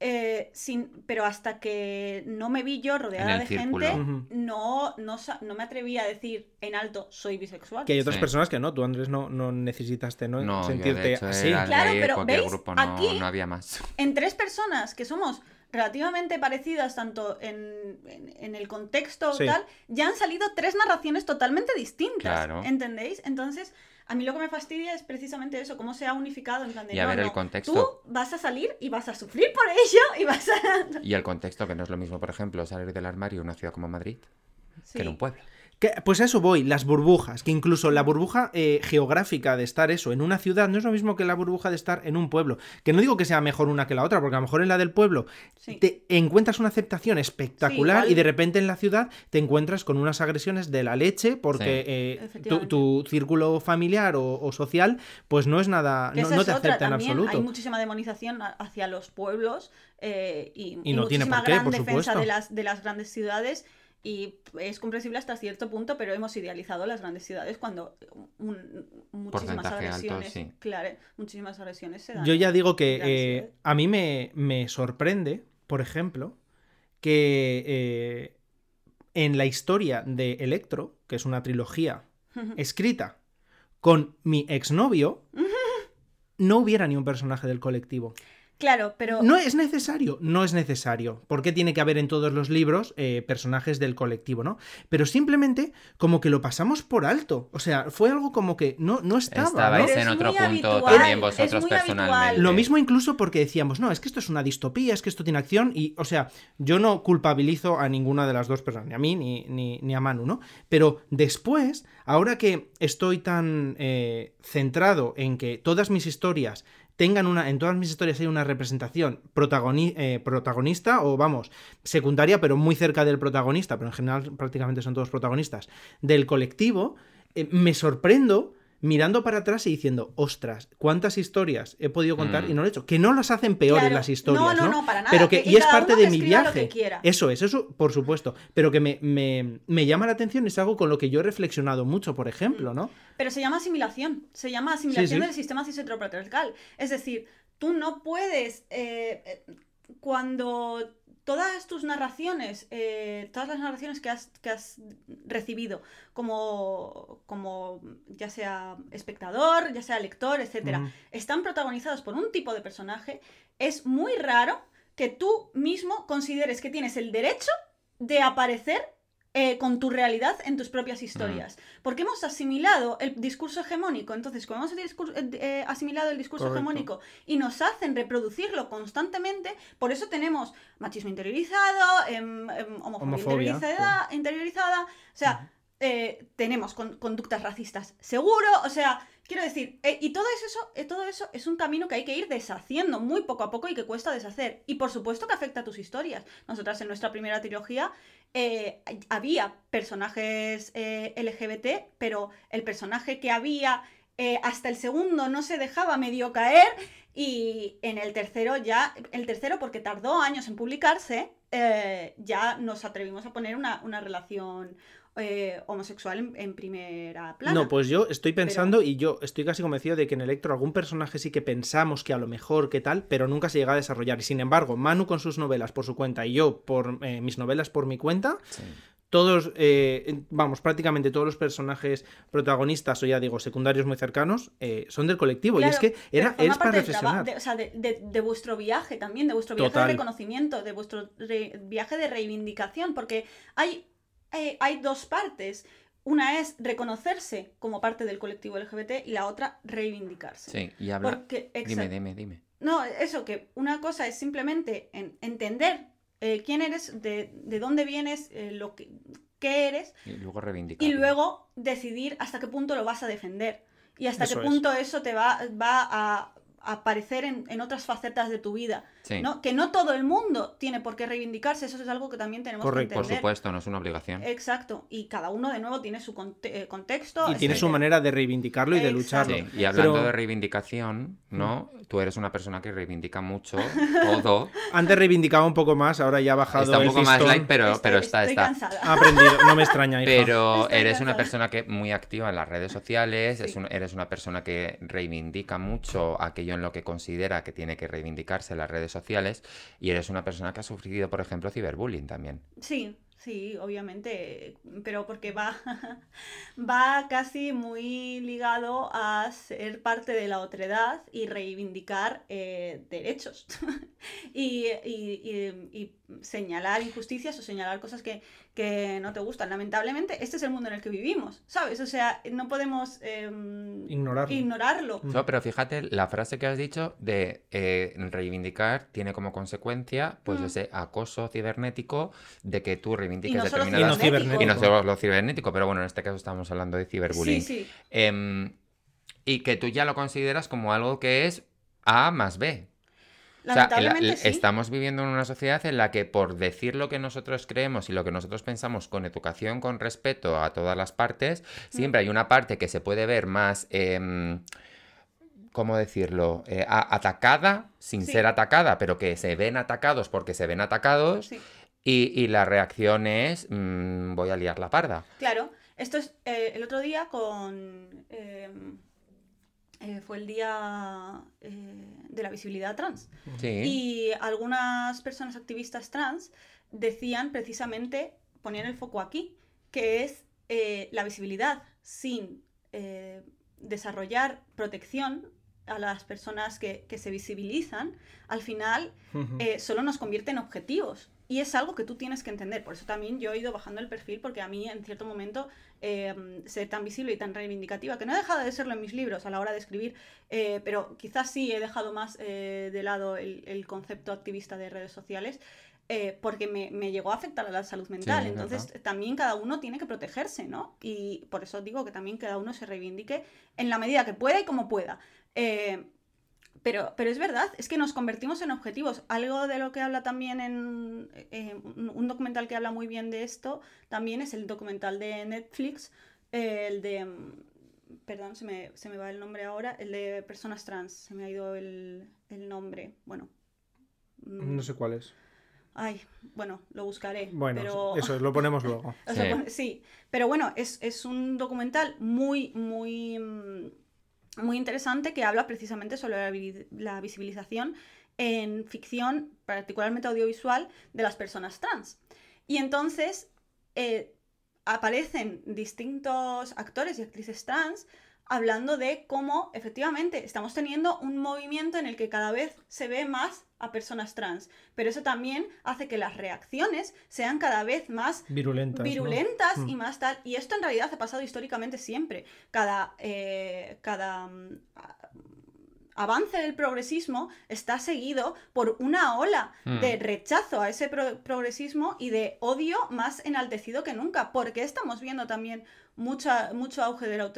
[0.00, 3.96] eh, sin, pero hasta que no me vi yo rodeada de gente,
[4.30, 7.84] no, no, no, me atrevía a decir en alto soy bisexual.
[7.84, 10.62] Que hay otras personas que no, tú Andrés no, no necesitaste ¿no?
[10.64, 11.48] sentirte así.
[11.48, 12.52] Claro, pero ¿veis?
[12.76, 13.82] aquí no había más.
[13.96, 17.98] En tres personas que somos relativamente parecidas tanto en,
[18.54, 22.48] el contexto tal, ya han salido tres narraciones totalmente distintas.
[22.64, 23.22] ¿Entendéis?
[23.24, 23.74] Entonces,
[24.06, 26.86] a mí lo que me fastidia es precisamente eso, cómo se ha unificado en plan
[26.90, 27.72] y a ver el contexto.
[27.72, 31.00] Tú vas a salir y vas a sufrir por ello y vas a...
[31.02, 33.54] y el contexto, que no es lo mismo, por ejemplo, salir del armario en una
[33.54, 34.18] ciudad como Madrid
[34.92, 35.42] que en un pueblo
[36.04, 40.10] pues a eso voy, las burbujas, que incluso la burbuja eh, geográfica de estar eso
[40.12, 42.58] en una ciudad no es lo mismo que la burbuja de estar en un pueblo.
[42.82, 44.68] Que no digo que sea mejor una que la otra, porque a lo mejor en
[44.68, 45.26] la del pueblo
[45.80, 50.20] te encuentras una aceptación espectacular y de repente en la ciudad te encuentras con unas
[50.20, 56.12] agresiones de la leche porque eh, tu, círculo familiar o, social pues no es nada,
[56.14, 57.30] no, te acepta en absoluto.
[57.30, 62.14] Hay muchísima demonización hacia los pueblos eh, y, y, no tiene por qué, gran defensa
[62.14, 63.64] de las, de las grandes ciudades
[64.02, 67.96] y es comprensible hasta cierto punto, pero hemos idealizado las grandes ciudades cuando
[69.12, 72.24] muchísimas agresiones, claro, muchísimas agresiones se dan.
[72.24, 76.36] Yo ya digo que eh, a mí me, sorprende, por ejemplo,
[77.00, 78.36] que eh,
[79.14, 82.04] en la historia de Electro, que es una trilogía
[82.56, 83.18] escrita
[83.80, 85.24] con mi exnovio,
[86.38, 88.14] no hubiera ni un personaje del colectivo.
[88.58, 89.22] Claro, pero...
[89.22, 91.22] No es necesario, no es necesario.
[91.28, 94.58] porque tiene que haber en todos los libros eh, personajes del colectivo, no?
[94.88, 97.48] Pero simplemente como que lo pasamos por alto.
[97.52, 99.48] O sea, fue algo como que no, no estaba.
[99.48, 102.40] Estabais en otro punto también vosotros personalmente.
[102.40, 105.24] Lo mismo incluso porque decíamos, no, es que esto es una distopía, es que esto
[105.24, 108.94] tiene acción y, o sea, yo no culpabilizo a ninguna de las dos personas, ni
[108.94, 110.40] a mí ni, ni, a Manu, ¿no?
[110.68, 116.64] Pero después, ahora que estoy tan eh, centrado en que todas mis historias
[116.98, 121.52] tengan una, en todas mis historias hay una representación eh, protagonista o vamos,
[121.84, 125.68] secundaria, pero muy cerca del protagonista, pero en general prácticamente son todos protagonistas,
[126.02, 126.96] del colectivo,
[127.36, 132.52] eh, me sorprendo mirando para atrás y diciendo, ostras, cuántas historias he podido contar y
[132.52, 132.56] mm.
[132.56, 132.86] no lo he hecho.
[132.86, 134.56] Que no las hacen peores las historias.
[134.56, 135.10] No, no, no, para nada.
[135.10, 136.68] Pero que, y es parte de mi viaje.
[137.02, 138.34] Eso es, eso, por supuesto.
[138.54, 138.98] Pero que me,
[139.66, 142.74] me, llama la atención, es algo con lo que yo he reflexionado mucho, por ejemplo,
[142.74, 142.90] ¿no?
[143.16, 144.26] Pero se llama asimilación.
[144.32, 146.54] Se llama asimilación del sistema cis-heteropatriarcal.
[146.76, 147.26] Es decir,
[147.58, 148.64] tú no puedes.
[148.70, 149.44] Eh, eh,
[150.00, 150.97] cuando
[151.28, 154.80] todas tus narraciones, eh, todas las narraciones que has, que has
[155.26, 155.82] recibido
[156.14, 160.78] como, como, ya sea espectador, ya sea lector, etc.,
[161.10, 163.20] están protagonizadas por un tipo de personaje,
[163.58, 164.58] es muy raro
[164.94, 167.52] que tú mismo consideres que tienes el derecho
[167.98, 168.80] de aparecer
[169.40, 171.58] eh, con tu realidad en tus propias historias.
[171.82, 174.12] Porque hemos asimilado el discurso hegemónico.
[174.12, 179.92] Entonces, cuando hemos eh, eh, asimilado el discurso hegemónico y nos hacen reproducirlo constantemente, por
[179.92, 183.60] eso tenemos machismo interiorizado, em, em, homofobia,
[184.10, 185.48] interiorizada, o sea,
[186.34, 191.28] tenemos conductas racistas seguro, o sea, Quiero decir, eh, y todo eso, eh, todo eso
[191.34, 194.10] es un camino que hay que ir deshaciendo muy poco a poco y que cuesta
[194.10, 194.62] deshacer.
[194.66, 196.24] Y por supuesto que afecta a tus historias.
[196.48, 197.92] Nosotras en nuestra primera trilogía
[198.32, 203.82] eh, había personajes LGBT, pero el personaje que había
[204.42, 206.66] hasta el segundo no se dejaba medio caer
[207.14, 211.32] y en el tercero ya, el tercero porque tardó años en publicarse,
[212.16, 214.76] ya nos atrevimos a poner una, una relación
[215.18, 217.54] eh, homosexual en, primera plana.
[217.54, 220.72] No, pues yo estoy pensando y yo estoy casi convencido de que en Electro algún
[220.72, 223.76] personaje sí que pensamos que a lo mejor que tal, pero nunca se llega a
[223.76, 224.18] desarrollar.
[224.18, 227.38] Y sin embargo, Manu con sus novelas por su cuenta y yo por eh, mis
[227.38, 228.38] novelas por mi cuenta,
[229.10, 234.52] todos, eh, vamos, prácticamente todos los personajes protagonistas, o ya digo, secundarios muy cercanos,
[234.88, 235.60] son del colectivo.
[235.60, 237.24] y es que era, es para reflexionar.
[237.24, 241.10] De, o sea, de, vuestro viaje también, de vuestro viaje de reconocimiento, de vuestro
[241.62, 243.86] viaje de reivindicación, porque hay
[244.32, 245.66] eh, hay dos partes.
[246.04, 250.50] Una es reconocerse como parte del colectivo LGBT y la otra reivindicarse.
[250.50, 251.26] Sí, y hablar.
[251.66, 252.42] dime, dime, dime.
[252.60, 255.86] No, eso, que una cosa es simplemente entender
[256.20, 258.88] eh, quién eres, de, dónde vienes, eh, lo que,
[259.38, 259.94] qué eres.
[260.06, 260.88] Y luego reivindicar.
[260.88, 263.64] Y luego decidir hasta qué punto lo vas a defender.
[263.98, 268.38] Y hasta qué punto eso te va, va a aparecer en, en, otras facetas de
[268.38, 268.84] tu vida.
[269.22, 269.40] ¿no?
[269.40, 272.64] Que no todo el mundo tiene por qué reivindicarse, eso es algo que también tenemos
[272.64, 272.94] que entender.
[272.94, 274.22] Por supuesto, no es una obligación.
[274.22, 277.30] Exacto, y cada uno de nuevo tiene su eh, contexto.
[277.32, 279.36] Y tiene su manera de reivindicarlo y de lucharlo.
[279.54, 281.70] Y hablando de reivindicación, ¿no?
[281.88, 283.56] Tú eres una persona que reivindica mucho
[284.22, 284.50] todo.
[284.72, 287.80] Antes reivindicaba un poco más, ahora ya ha bajado Está un poco más light, pero,
[287.82, 288.52] pero está, está.
[288.82, 289.98] Ha aprendido, no me extraña.
[290.08, 294.78] Pero eres una persona que muy activa en las redes sociales, eres una persona que
[294.80, 299.42] reivindica mucho aquello en lo que considera que tiene que reivindicarse las redes sociales
[299.80, 302.40] y eres una persona que ha sufrido, por ejemplo, ciberbullying también.
[302.60, 305.56] Sí, Sí, obviamente, pero porque va,
[306.56, 313.46] va casi muy ligado a ser parte de la otredad y reivindicar eh, derechos
[314.32, 315.90] y,
[316.22, 318.22] señalar injusticias o señalar cosas que,
[318.54, 319.50] que, no te gustan.
[319.50, 321.80] Lamentablemente, este es el mundo en el que vivimos, ¿sabes?
[321.80, 324.34] O sea, no podemos em, ignorarlo.
[324.34, 325.00] ignorarlo.
[325.02, 330.40] No, pero fíjate, la frase que has dicho de eh, reivindicar tiene como consecuencia pues
[330.40, 330.44] mm.
[330.44, 333.98] ese acoso cibernético de que tú reivindiques determinadas...
[334.40, 337.42] Y no solo lo cibernético, pero bueno, en este caso estamos hablando de ciberbullying.
[337.42, 337.70] Sí, sí.
[337.90, 338.56] Em,
[339.24, 341.44] y que tú ya lo consideras como algo que es
[341.84, 342.68] A más B.
[343.48, 343.68] O sea,
[344.24, 347.92] estamos viviendo en una sociedad en la que por decir lo que nosotros creemos y
[347.92, 352.28] lo que nosotros pensamos con educación, con respeto a todas las partes, siempre hay una
[352.28, 353.66] parte que se puede ver más...
[353.70, 354.38] Eh,
[355.58, 356.44] ¿cómo decirlo?
[356.46, 361.30] Eh, atacada sin ser atacada, pero que se ven atacados porque se ven atacados.
[361.82, 365.04] Y, la reacción es, mm, voy a liar la parda.
[365.18, 368.04] Claro, esto es eh, el otro día con...
[368.10, 368.78] Em,
[369.80, 371.50] eh, fue el día eh,
[372.08, 373.08] de la visibilidad trans.
[373.42, 376.32] Y algunas personas activistas trans
[376.72, 379.36] decían precisamente, ponían el foco aquí,
[379.70, 382.42] que es eh, la visibilidad sin
[383.58, 385.32] desarrollar protección
[385.66, 387.96] a las personas que, se visibilizan,
[388.28, 388.92] al final
[389.58, 391.10] solo nos convierte en objetivos.
[391.30, 392.64] Y es algo que tú tienes que entender.
[392.64, 395.48] Por eso también yo he ido bajando el perfil, porque a mí en cierto momento
[395.82, 398.94] eh, ser tan visible y tan reivindicativa, que no he dejado de serlo en mis
[398.94, 399.94] libros a la hora de escribir,
[400.30, 404.90] eh, pero quizás sí he dejado más eh, de lado el, concepto activista de redes
[404.90, 405.38] sociales.
[406.22, 408.26] porque me, llegó a afectar a la salud mental.
[408.26, 410.76] Entonces, también cada uno tiene que protegerse, ¿no?
[410.82, 413.24] Y por eso digo que también cada uno se reivindique
[413.56, 414.98] en la medida que pueda y como pueda.
[416.62, 419.02] Pero, pero es verdad, es que nos convertimos en objetivos.
[419.08, 423.22] Algo de lo que habla también en eh, un documental que habla muy bien de
[423.22, 425.92] esto, también es el documental de Netflix,
[426.32, 427.06] el de...
[428.04, 431.24] Perdón, se me, se me, va el nombre ahora, el de personas trans, se me
[431.24, 432.94] ha ido el, el nombre.
[433.04, 433.28] Bueno.
[434.24, 434.56] Mm.
[434.56, 435.14] No sé cuál es.
[435.80, 436.00] Ay,
[436.34, 437.30] bueno, lo buscaré.
[437.32, 438.94] Bueno, eso lo ponemos luego.
[439.46, 439.82] sí.
[440.10, 443.70] pero bueno, es, es, un documental muy, muy mm,
[444.42, 447.74] muy interesante que habla precisamente sobre la, visibilización
[448.16, 451.98] en ficción, particularmente audiovisual, de las personas trans.
[452.46, 453.28] Y entonces
[453.74, 454.14] eh,
[454.64, 457.86] aparecen distintos actores y actrices trans
[458.28, 463.06] hablando de cómo efectivamente estamos teniendo un movimiento en el que cada vez se ve
[463.06, 468.24] más a personas trans, pero eso también hace que las reacciones sean cada vez más
[468.28, 469.78] virulentas, virulentas y mm.
[469.78, 470.18] más tal.
[470.24, 472.24] Y esto en realidad ha pasado históricamente siempre.
[472.50, 474.60] Cada, eh, cada mm,
[475.98, 479.80] avance del progresismo está seguido por una ola mm.
[479.80, 485.26] de rechazo a ese progresismo y de odio más enaltecido que nunca, porque estamos viendo
[485.26, 485.64] también
[485.96, 487.28] mucha, mucho auge de la,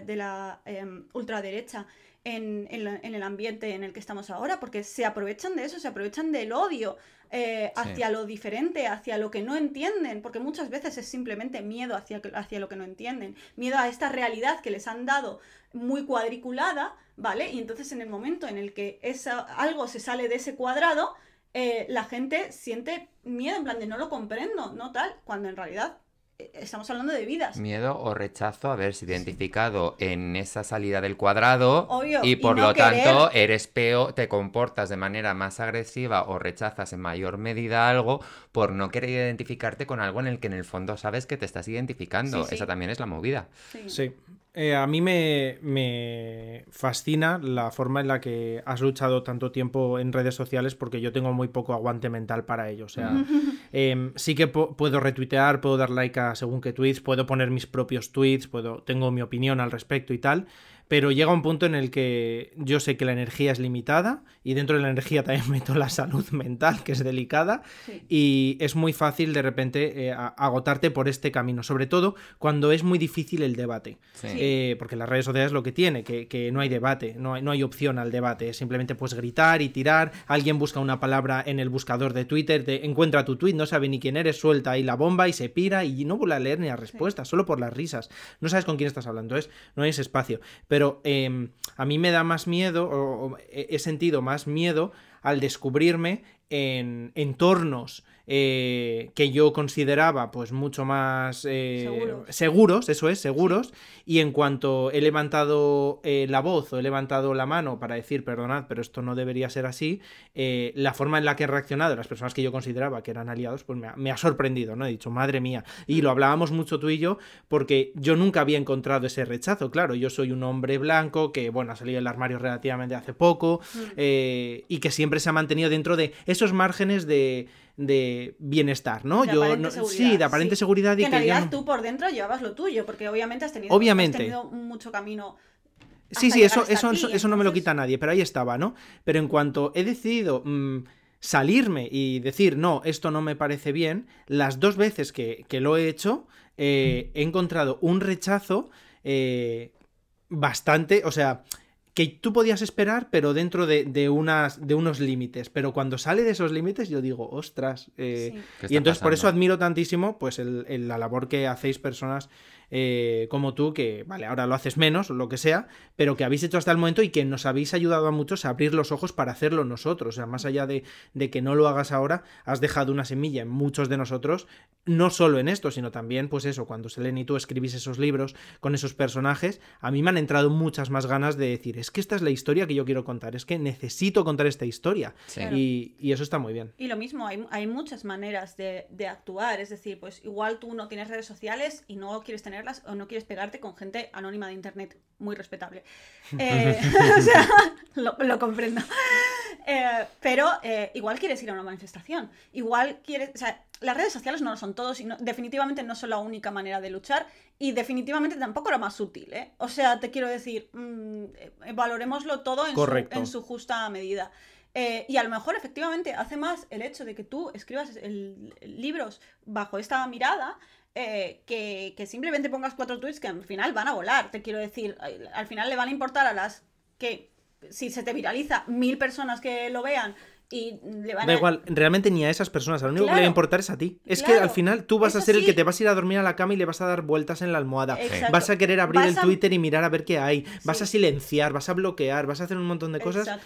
[0.00, 1.86] de la em, ultraderecha
[2.24, 6.32] en, el ambiente en el que estamos ahora, porque se aprovechan de eso, se aprovechan
[6.32, 6.98] del odio
[7.30, 11.96] eh, hacia lo diferente, hacia lo que no entienden, porque muchas veces es simplemente miedo
[11.96, 15.40] hacia, hacia lo que no entienden, miedo a esta realidad que les han dado
[15.72, 17.50] muy cuadriculada, ¿vale?
[17.50, 21.14] Y entonces en el momento en el que esa, algo se sale de ese cuadrado,
[21.54, 25.56] eh, la gente siente miedo, en plan de no lo comprendo, no tal, cuando en
[25.56, 25.98] realidad
[26.54, 27.58] estamos hablando de vidas.
[27.58, 31.88] Miedo o rechazo a haberse identificado en esa salida del cuadrado
[32.22, 37.00] y por lo tanto eres peor, te comportas de manera más agresiva o rechazas en
[37.00, 38.20] mayor medida algo
[38.52, 41.44] por no querer identificarte con algo en el que en el fondo sabes que te
[41.44, 42.46] estás identificando.
[42.48, 43.48] Esa también es la movida.
[43.86, 44.14] Sí.
[44.52, 50.12] Eh, a mí me, fascina la forma en la que has luchado tanto tiempo en
[50.12, 52.86] redes sociales porque yo tengo muy poco aguante mental para ello.
[52.86, 53.12] O sea,
[53.72, 57.66] em, sí que puedo retuitear, puedo dar like a según qué tweets, puedo poner mis
[57.66, 60.48] propios tweets, puedo, tengo mi opinión al respecto y tal,
[60.90, 64.54] pero llega un punto en el que yo sé que la energía es limitada y
[64.54, 67.62] dentro de la energía también meto la salud mental, que es delicada,
[68.08, 72.82] y es muy fácil de repente eh, agotarte por este camino, sobre todo cuando es
[72.82, 76.68] muy difícil el debate, eh, porque las redes sociales lo que tiene, que, no hay
[76.68, 80.80] debate, no hay, no hay opción al debate, simplemente pues gritar y tirar, alguien busca
[80.80, 84.16] una palabra en el buscador de Twitter, te encuentra tu tweet, no sabe ni quién
[84.16, 86.74] eres, suelta ahí la bomba y se pira y no vuelve a leer ni la
[86.74, 90.02] respuesta, solo por las risas, no sabes con quién estás hablando, es, no hay ese
[90.02, 94.92] espacio, pero pero em, a mí me da más miedo, o, he sentido más miedo
[95.20, 102.88] al descubrirme en entornos eh, que yo consideraba pues mucho más eh, seguros.
[102.88, 103.74] eso es, seguros,
[104.06, 108.22] y en cuanto he levantado eh, la voz o he levantado la mano para decir,
[108.22, 110.00] perdonad, pero esto no debería ser así,
[110.32, 113.64] la forma en la que he reaccionado las personas que yo consideraba que eran aliados,
[113.64, 114.86] pues me ha, sorprendido, ¿no?
[114.86, 118.58] He dicho, madre mía, y lo hablábamos mucho tú y yo, porque yo nunca había
[118.58, 122.38] encontrado ese rechazo, claro, yo soy un hombre blanco que, bueno, ha salido del armario
[122.38, 123.80] relativamente hace poco, mm.
[123.96, 127.48] y que siempre se ha mantenido dentro de esos márgenes de
[127.80, 129.24] de bienestar, ¿no?
[129.24, 132.42] De Yo no, sí, de aparente seguridad y que en realidad tú por dentro llevabas
[132.42, 134.30] lo tuyo, porque obviamente has tenido, obviamente.
[134.52, 135.36] mucho camino.
[136.10, 138.74] Sí, sí, eso, eso, eso, no me lo quita nadie, pero ahí estaba, ¿no?
[139.04, 140.84] Pero en cuanto he decidido mm,
[141.20, 145.88] salirme y decir, no, esto no me parece bien, las dos veces que, lo he
[145.88, 146.26] hecho,
[146.58, 148.70] eh, he encontrado un rechazo
[149.04, 149.72] eh,
[150.28, 151.44] bastante, o sea,
[151.94, 155.50] que tú podías esperar, pero dentro de, unas, de unos límites.
[155.50, 157.90] Pero cuando sale de esos límites, yo digo, ostras.
[157.96, 162.28] Eh, y entonces por eso admiro tantísimo pues la labor que hacéis personas
[162.70, 166.42] eh, como tú, que, vale, ahora lo haces menos, lo que sea, pero que habéis
[166.42, 169.12] hecho hasta el momento y que nos habéis ayudado a muchos a abrir los ojos
[169.12, 170.14] para hacerlo nosotros.
[170.14, 170.82] O sea, más allá de,
[171.30, 174.46] que no lo hagas ahora, has dejado una semilla en muchos de nosotros,
[174.86, 178.34] no solo en esto, sino también, pues eso, cuando Selene y tú escribís esos libros
[178.60, 182.00] con esos personajes, a mí me han entrado muchas más ganas de decir, es que
[182.00, 185.14] esta es la historia que yo quiero contar, es que necesito contar esta historia.
[185.52, 186.72] Y, eso está muy bien.
[186.76, 190.88] Y lo mismo, hay, muchas maneras de, de actuar, es decir, pues igual tú no
[190.88, 194.54] tienes redes sociales y no quieres tener o no quieres pegarte con gente anónima de
[194.54, 195.84] internet muy respetable.
[196.38, 196.78] Eh,
[197.18, 197.48] o sea,
[197.96, 198.80] lo, comprendo.
[199.66, 202.30] Eh, pero eh, igual quieres ir a una manifestación.
[202.52, 203.30] Igual quieres.
[203.34, 206.52] O sea, las redes sociales no lo son todos y definitivamente no son la única
[206.52, 207.26] manera de luchar
[207.58, 209.34] y definitivamente tampoco la más útil.
[209.58, 211.24] O sea, te quiero decir, mm,
[211.74, 214.30] valoremoslo todo en su, en su, justa medida.
[214.72, 217.98] y a lo mejor efectivamente hace más el hecho de que tú escribas
[218.62, 220.58] libros bajo esta mirada
[220.94, 224.30] eh, que, simplemente pongas cuatro tweets que al final van a volar.
[224.30, 224.96] Te quiero decir,
[225.34, 226.64] al final le van a importar a las
[226.98, 227.30] que,
[227.70, 230.14] si se te viraliza, mil personas que lo vean
[230.52, 233.24] y le van da igual, realmente ni a esas personas, lo único que le va
[233.24, 234.00] a importar es a ti.
[234.04, 235.94] Es que al final tú vas a ser el que te vas a ir a
[235.94, 237.96] dormir a la cama y le vas a dar vueltas en la almohada.
[238.32, 240.44] Vas a querer abrir el Twitter y mirar a ver qué hay.
[240.64, 243.38] Vas a silenciar, vas a bloquear, vas a hacer un montón de cosas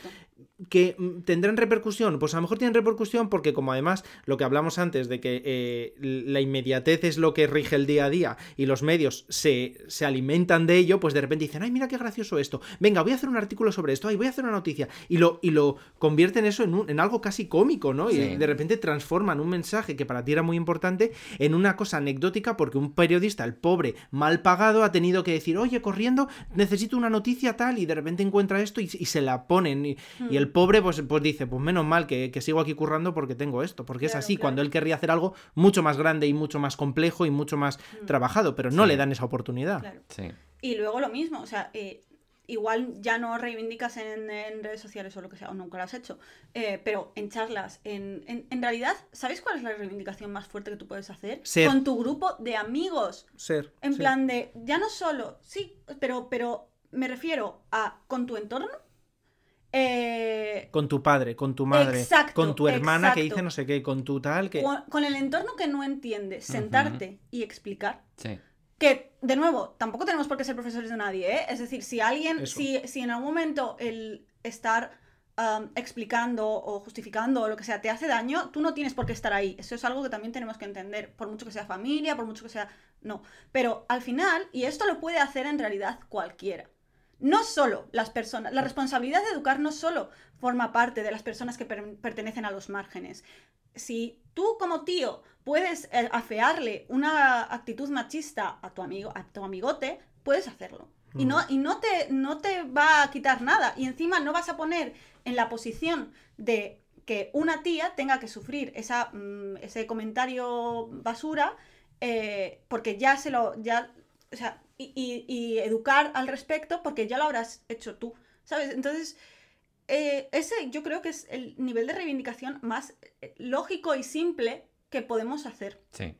[0.68, 2.18] que mm, tendrán repercusión.
[2.18, 5.42] Pues a lo mejor tienen repercusión porque como además lo que hablamos antes de que
[5.44, 9.76] eh, la inmediatez es lo que rige el día a día y los medios se,
[10.04, 12.60] alimentan de ello, pues de repente dicen, ay, mira qué gracioso esto.
[12.78, 14.88] Venga, voy a hacer un artículo sobre esto, ay, voy a hacer una noticia.
[15.08, 18.10] Y lo, y lo convierten eso en, en algo casi cómico, ¿no?
[18.10, 21.96] Y de repente transforman un mensaje que para ti era muy importante en una cosa
[21.96, 26.96] anecdótica porque un periodista, el pobre, mal pagado, ha tenido que decir, oye, corriendo, necesito
[26.96, 29.86] una noticia tal, y de repente encuentra esto y, se la ponen.
[29.86, 29.96] Y,
[30.30, 33.62] y el pobre pues, pues dice, pues menos mal que, sigo aquí currando porque tengo
[33.62, 36.76] esto, porque es así, cuando él querría hacer algo mucho más grande y mucho más
[36.76, 38.06] complejo y mucho más mm.
[38.06, 39.94] trabajado, pero no le dan esa oportunidad.
[40.60, 42.02] Y luego lo mismo, o sea, eh,
[42.46, 44.28] igual ya no reivindicas en,
[44.62, 46.18] redes sociales o lo que sea, o nunca lo has hecho,
[46.52, 50.76] eh, pero en charlas, en, en, realidad, ¿sabes cuál es la reivindicación más fuerte que
[50.76, 51.42] tú puedes hacer?
[51.66, 53.26] Con tu grupo de amigos.
[53.36, 53.72] Ser.
[53.80, 58.68] En plan de, ya no solo, sí, pero, pero me refiero a con tu entorno
[59.76, 63.82] eh, con tu padre, con tu madre, con tu hermana que dice no sé qué,
[63.82, 64.62] con tu tal que...
[64.88, 68.04] Con, el entorno que no entiendes, sentarte y explicar.
[68.78, 71.46] Que, de nuevo, tampoco tenemos por qué ser profesores de nadie, ¿eh?
[71.48, 74.92] Es decir, si alguien, si, si, en algún momento el estar
[75.36, 79.06] um, explicando o justificando o lo que sea te hace daño, tú no tienes por
[79.06, 79.56] qué estar ahí.
[79.58, 82.44] Eso es algo que también tenemos que entender, por mucho que sea familia, por mucho
[82.44, 82.68] que sea...
[83.00, 86.70] No, pero al final, y esto lo puede hacer en realidad cualquiera
[87.20, 91.56] no solo las personas, la responsabilidad de educar no solo forma parte de las personas
[91.56, 93.24] que pertenecen a los márgenes.
[93.74, 99.44] Si tú como tío puedes eh, afearle una actitud machista a tu amigo, a tu
[99.44, 100.88] amigote, puedes hacerlo.
[101.16, 103.74] Y, no, y no, te, no te va a quitar nada.
[103.76, 108.26] Y encima no vas a poner en la posición de que una tía tenga que
[108.26, 111.56] sufrir esa, mm, ese comentario basura
[112.00, 113.90] eh, porque ya se lo ya
[114.34, 118.70] o sea, y, educar al respecto porque ya lo habrás hecho tú, ¿sabes?
[118.74, 119.16] Entonces,
[119.88, 124.64] eh, ese yo creo que es el nivel de reivindicación más eh, lógico y simple
[124.90, 125.80] que podemos hacer.
[125.92, 126.14] Sí.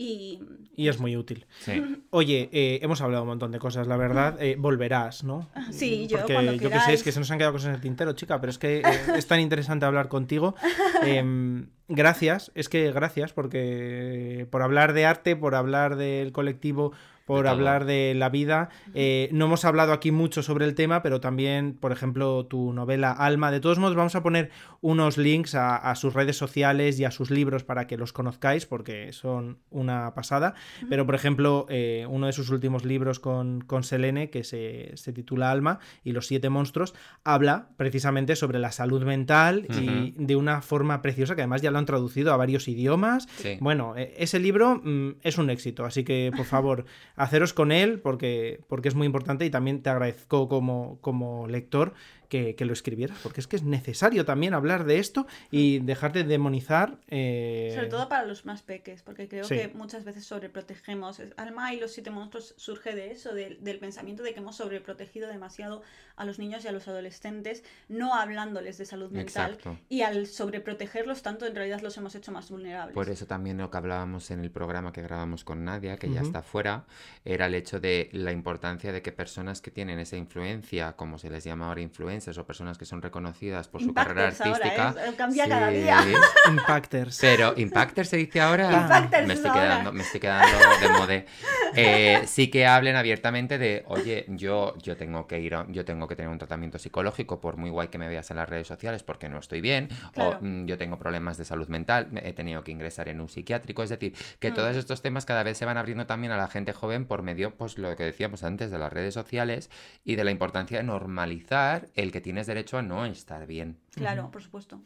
[0.00, 0.40] Y,
[0.76, 1.46] es muy útil.
[2.10, 4.38] Oye, eh, hemos hablado un montón de cosas, la verdad.
[4.56, 5.50] volverás, ¿no?
[5.72, 7.74] Sí, yo Porque cuando yo que sé, es que se nos han quedado cosas en
[7.74, 8.82] el tintero, chica, pero es que
[9.16, 10.54] es tan interesante hablar contigo.
[11.88, 16.92] Gracias, es que gracias porque por hablar de arte, por hablar del colectivo
[17.28, 18.70] por hablar de la vida.
[18.94, 23.12] Eh, no hemos hablado aquí mucho sobre el tema, pero también, por ejemplo, tu novela
[23.12, 23.50] Alma.
[23.50, 24.48] De todos modos, vamos a poner
[24.80, 29.12] unos links a, sus redes sociales y a sus libros para que los conozcáis, porque
[29.12, 30.54] son una pasada.
[30.88, 35.50] Pero, por ejemplo, eh, uno de sus últimos libros con, con Selene, que se, titula
[35.50, 41.02] Alma y los siete monstruos, habla precisamente sobre la salud mental y de una forma
[41.02, 43.28] preciosa, que además ya lo han traducido a varios idiomas.
[43.60, 46.84] Bueno, e, ese libro mm, es un éxito, así que, por favor,
[47.16, 51.94] haceros con él porque, porque es muy importante y también te agradezco como, como lector
[52.28, 56.24] que, lo escribieras, porque es que es necesario también hablar de esto y dejar de
[56.24, 56.98] demonizar.
[57.08, 61.20] Eh, Sobre todo para los más peques, porque creo que muchas veces sobreprotegemos.
[61.36, 65.82] Alma y los siete monstruos surge de eso, del pensamiento de que hemos sobreprotegido demasiado
[66.16, 69.58] a los niños y a los adolescentes, no hablándoles de salud mental.
[69.88, 72.94] Y al sobreprotegerlos tanto, en realidad los hemos hecho más vulnerables.
[72.94, 76.20] Por eso también lo que hablábamos en el programa que grabamos con Nadia, que ya
[76.20, 76.84] está fuera,
[77.24, 81.30] era el hecho de la importancia de que personas que tienen esa influencia, como se
[81.30, 84.94] les llama ahora influencia, o personas que son reconocidas por su carrera artística.
[84.98, 85.12] ¿eh?
[85.16, 86.04] Cambia cada día.
[86.50, 87.18] Impacters.
[87.20, 88.72] Pero Impacters se dice ahora.
[88.72, 91.26] Impacters me, estoy quedando, me estoy quedando de mode.
[91.74, 96.16] Eh, sí que hablen abiertamente de, oye, yo, yo tengo que ir, yo tengo que
[96.16, 99.28] tener un tratamiento psicológico, por muy guay que me veas en las redes sociales, porque
[99.28, 103.08] no estoy bien, o mm, yo tengo problemas de salud mental, he tenido que ingresar
[103.08, 103.82] en un psiquiátrico.
[103.82, 104.78] Es decir, que todos mm.
[104.78, 107.78] estos temas cada vez se van abriendo también a la gente joven por medio, pues
[107.78, 109.70] lo que decíamos antes, de las redes sociales
[110.04, 113.78] y de la importancia de normalizar el que tienes derecho a no estar bien.
[113.94, 114.80] Claro, por supuesto.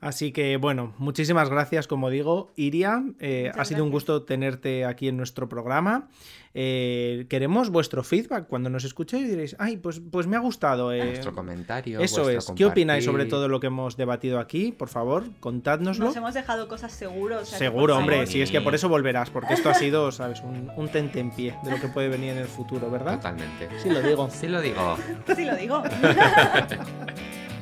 [0.00, 3.02] Así que bueno, muchísimas gracias, como digo, Iria.
[3.20, 6.08] Eh, ha sido un gusto tenerte aquí en nuestro programa.
[6.56, 8.46] Eh, queremos vuestro feedback.
[8.46, 10.92] Cuando nos escuchéis diréis, ay, pues, pues me ha gustado.
[10.92, 12.00] Eh, Vuestro comentario.
[12.00, 12.52] Eso es.
[12.54, 14.70] ¿Qué opináis sobre todo lo que hemos debatido aquí?
[14.70, 16.06] Por favor, contádnoslo.
[16.06, 17.48] Nos hemos dejado cosas seguros.
[17.48, 18.26] Seguro, hombre.
[18.26, 20.42] Si es que por eso volverás, porque esto ha sido, ¿sabes?
[20.42, 23.16] Un, un tente en pie de lo que puede venir en el futuro, ¿verdad?
[23.16, 23.68] Totalmente.
[23.82, 24.28] Sí lo digo.
[24.30, 24.96] Sí lo digo.
[25.34, 25.82] sí lo digo.